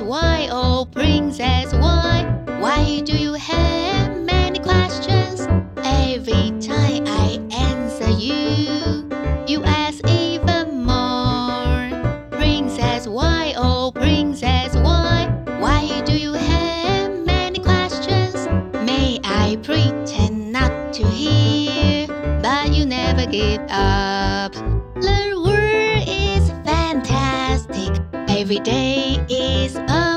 [0.00, 2.24] Why, oh princess, why?
[2.60, 5.46] Why do you have many questions?
[5.78, 9.08] Every time I answer you,
[9.46, 11.90] you ask even more.
[12.30, 15.28] Princess, why, oh princess, why?
[15.58, 18.46] Why do you have many questions?
[18.84, 22.06] May I pretend not to hear,
[22.42, 24.75] but you never give up.
[28.36, 30.15] Every day is amazing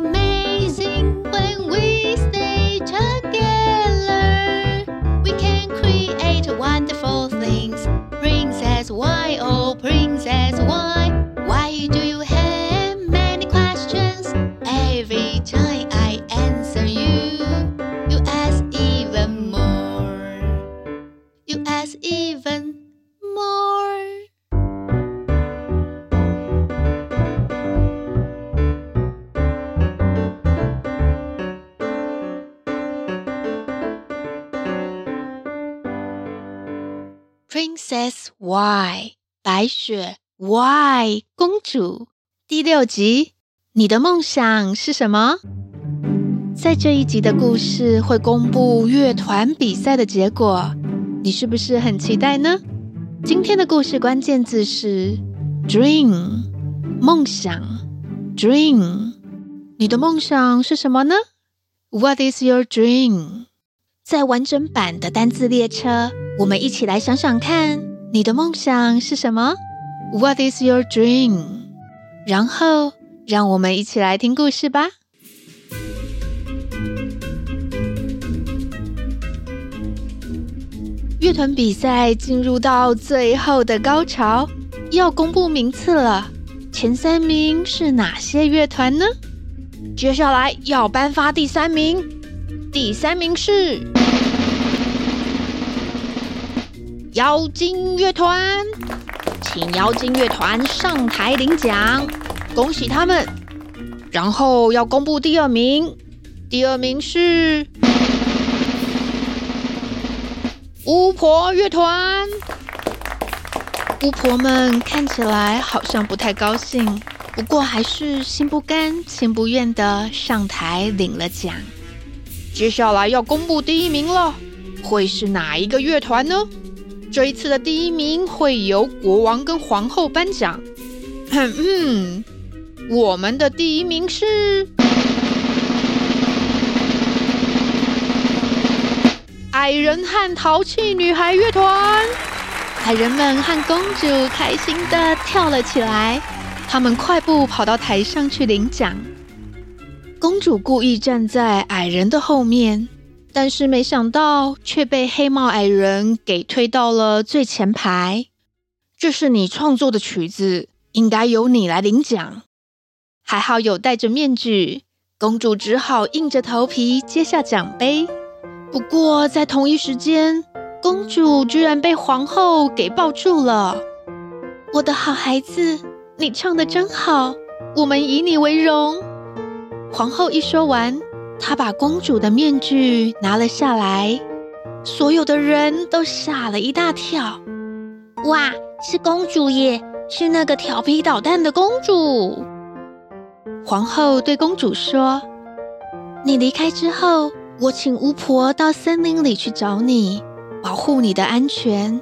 [37.89, 42.09] Princess Why 白雪 Why 公主
[42.47, 43.31] 第六集，
[43.73, 45.37] 你的梦想是什么？
[46.55, 50.71] 在这一集的故事会公布乐团比赛的结果，
[51.23, 52.59] 你是不是很期待呢？
[53.25, 55.17] 今天的故事关键字是
[55.67, 56.43] dream
[57.01, 57.59] 梦想
[58.37, 59.13] dream，
[59.79, 61.15] 你的梦想是什么呢
[61.89, 63.45] ？What is your dream？
[64.03, 69.55] 在完整版的单字列车，我们一起来想想看，你的梦想是什么
[70.13, 71.43] ？What is your dream？
[72.25, 72.93] 然后，
[73.27, 74.87] 让我们一起来听故事吧。
[81.19, 84.49] 乐团比赛进入到最后的高潮，
[84.91, 86.31] 要公布名次了。
[86.71, 89.05] 前三名是哪些乐团呢？
[89.97, 92.01] 接下来要颁发第三名，
[92.71, 93.81] 第三名是。
[97.13, 98.63] 妖精乐团，
[99.41, 102.05] 请妖精乐团上台领奖，
[102.53, 103.27] 恭喜他们。
[104.11, 105.97] 然后要公布第二名，
[106.51, 107.65] 第二名是
[110.85, 112.27] 巫婆乐团。
[114.03, 117.01] 巫婆们看起来好像不太高兴，
[117.33, 121.55] 不过还是心不甘情不愿的上台领了奖。
[122.53, 124.35] 接下来要公布第一名了，
[124.83, 126.35] 会是哪一个乐团呢？
[127.11, 130.59] 这一次的第一名会由国王跟皇后颁奖。
[131.31, 132.23] 哼哼，
[132.89, 134.67] 我们的第一名是
[139.51, 142.05] 矮人和淘气女孩乐团。
[142.85, 146.21] 矮人们和公主开心的跳了起来，
[146.67, 148.95] 他们快步跑到台上去领奖。
[150.19, 152.87] 公主故意站在矮人的后面。
[153.31, 158.25] 但是没想到，却被黑帽矮人给推到了最前排。
[158.97, 162.41] 这是你创作的曲子，应该由你来领奖。
[163.23, 164.81] 还好有戴着面具，
[165.19, 168.07] 公主只好硬着头皮接下奖杯。
[168.71, 170.43] 不过在同一时间，
[170.81, 173.79] 公主居然被皇后给抱住了。
[174.73, 175.79] 我的好孩子，
[176.17, 177.35] 你唱的真好，
[177.75, 179.01] 我们以你为荣。
[179.91, 180.99] 皇后一说完。
[181.39, 184.19] 他把公主的面具拿了下来，
[184.83, 187.39] 所有的人都吓了一大跳。
[188.25, 188.51] 哇，
[188.81, 189.81] 是公主耶！
[190.09, 192.43] 是那个调皮捣蛋的公主。
[193.63, 195.21] 皇后对公主说
[196.25, 200.23] ：“你离开之后，我请巫婆到森林里去找你，
[200.63, 202.01] 保护你的安全。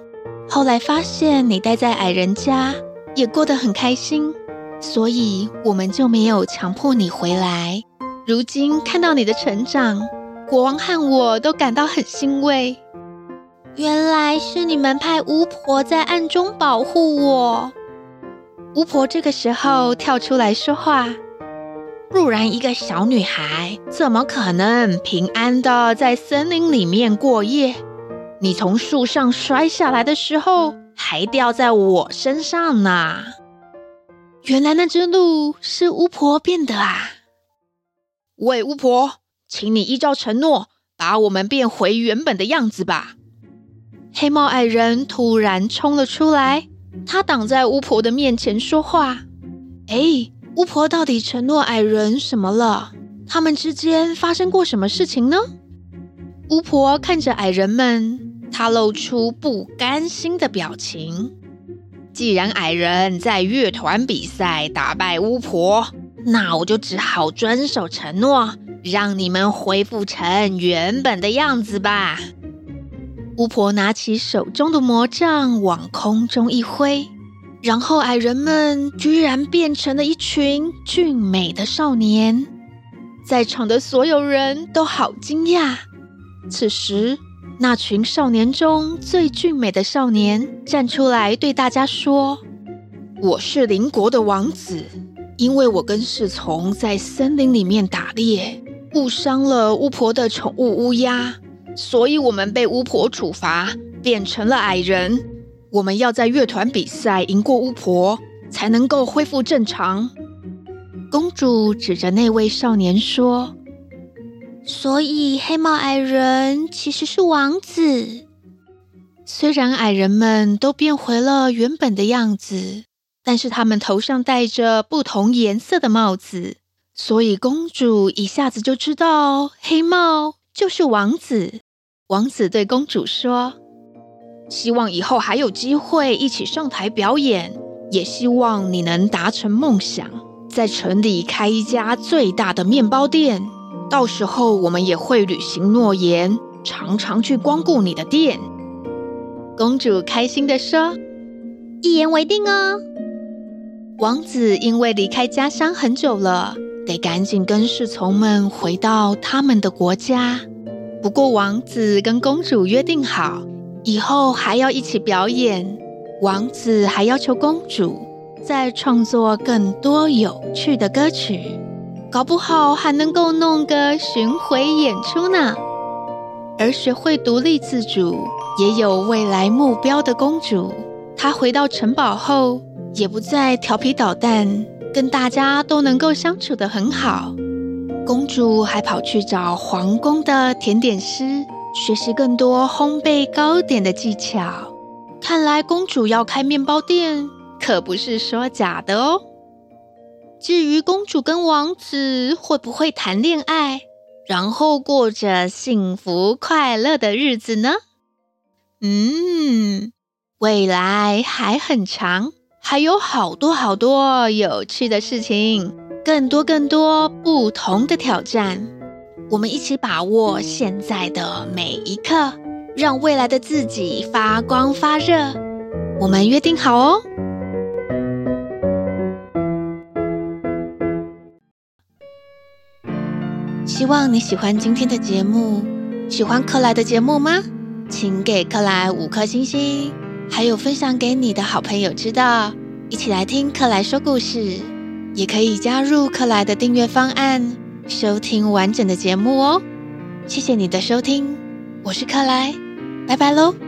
[0.50, 2.74] 后来发现你待在矮人家，
[3.14, 4.34] 也过得很开心，
[4.80, 7.84] 所以我们就没有强迫你回来。”
[8.28, 10.06] 如今看到你的成长，
[10.50, 12.76] 国王和我都感到很欣慰。
[13.78, 17.72] 原来是你们派巫婆在暗中保护我。
[18.76, 21.08] 巫婆这个时候跳出来说话
[22.12, 27.76] ：“不然一个小女孩怎么可能平安的在森林里面过夜？
[28.42, 33.24] 你从树上摔下来的时候，还掉在我身上呢。
[34.44, 37.12] 原来那只鹿是巫婆变的啊！”
[38.38, 39.14] 喂，巫婆，
[39.48, 43.16] 请你依照承诺，把我们变回原本的样子吧。
[44.14, 46.68] 黑帽矮人突然冲了出来，
[47.08, 49.22] 他挡在巫婆的面前说话
[49.90, 52.92] ：“哎，巫婆到底承诺矮人什么了？
[53.26, 55.38] 他们之间发生过什么事情呢？”
[56.52, 61.36] 巫婆看着矮人们，她露出不甘心的表情。
[62.14, 65.88] 既然矮人在乐团比赛打败巫婆，
[66.26, 72.20] 那我就只好遵守承诺，让你们恢复成原本的样子吧。
[73.38, 77.08] 巫婆拿起手中的魔杖，往空中一挥，
[77.62, 82.48] 然后矮人们居然变成了一群俊美的少年。
[83.26, 85.76] 在场的所有人都好惊讶。
[86.50, 87.18] 此时，
[87.60, 92.40] 那群少年中最俊美的少年站出来对大家说
[93.22, 94.86] ：“我是邻国的王子，
[95.38, 98.62] 因为我跟侍从在森林里面打猎，
[98.96, 101.36] 误伤了巫婆的宠物乌鸦。”
[101.78, 105.24] 所以我们被巫婆处罚，变成了矮人。
[105.70, 108.18] 我们要在乐团比赛赢过巫婆，
[108.50, 110.10] 才能够恢复正常。
[111.12, 113.56] 公主指着那位少年说
[114.66, 118.26] ：“所以黑帽矮人其实是王子。
[119.24, 122.86] 虽然矮人们都变回了原本的样子，
[123.28, 126.56] 但是他们头上戴着不同颜色的帽子，
[126.94, 131.60] 所以公主一下子就知道黑帽就是王子。”
[132.08, 133.56] 王子对公主说
[134.50, 137.54] ：“希望以后还有机会一起上台表演，
[137.92, 140.10] 也希望你能达成梦想，
[140.50, 143.46] 在城里开一家最大的面包店。
[143.90, 148.40] 到时候我们也会履行诺言，常常去光顾你的店。”
[149.58, 150.96] 公主开心地说
[151.84, 152.80] ：“一言为定哦。”
[154.00, 156.54] 王子因为离开家乡很久了，
[156.86, 160.40] 得赶紧跟侍从们回到他们的国家。
[161.02, 163.42] 不过，王子跟公主约定好，
[163.84, 165.80] 以后还要一起表演。
[166.22, 168.00] 王子还要求公主
[168.44, 171.42] 再创作更多有趣的歌曲，
[172.12, 175.56] 搞不好还能够弄个巡回演出呢。
[176.60, 178.16] 而学会独立自主、
[178.60, 180.72] 也有未来目标的公主，
[181.16, 182.62] 她回到城堡后，
[182.98, 187.36] 也不再调皮捣蛋，跟大家都能够相处得很好。
[188.08, 191.46] 公主还跑去找皇宫的甜点师，
[191.76, 194.74] 学习更多烘焙糕点的技巧。
[195.22, 197.30] 看来公主要开面包店，
[197.62, 199.22] 可不是说假的哦。
[200.40, 203.82] 至于公主跟王子会不会谈恋爱，
[204.28, 207.74] 然后过着幸福快乐的日子呢？
[208.82, 209.92] 嗯，
[210.40, 212.32] 未来还很长，
[212.70, 215.74] 还有好多好多有趣的事情。
[216.04, 218.68] 更多更多不同的挑战，
[219.30, 222.34] 我们一起把握现在的每一刻，
[222.76, 225.16] 让未来的自己发光发热。
[225.98, 227.02] 我们约定好哦。
[233.66, 235.64] 希望你喜欢今天的节目，
[236.10, 237.42] 喜欢克莱的节目吗？
[237.90, 239.94] 请给克莱五颗星星，
[240.30, 242.54] 还有分享给你的好朋友知道，
[242.90, 244.60] 一起来听克莱说故事。
[245.16, 247.58] 也可以加入克莱的订阅方案，
[247.88, 249.60] 收听完整的节目哦。
[250.28, 251.36] 谢谢你的收听，
[251.82, 252.54] 我是克莱，
[253.08, 253.67] 拜拜喽。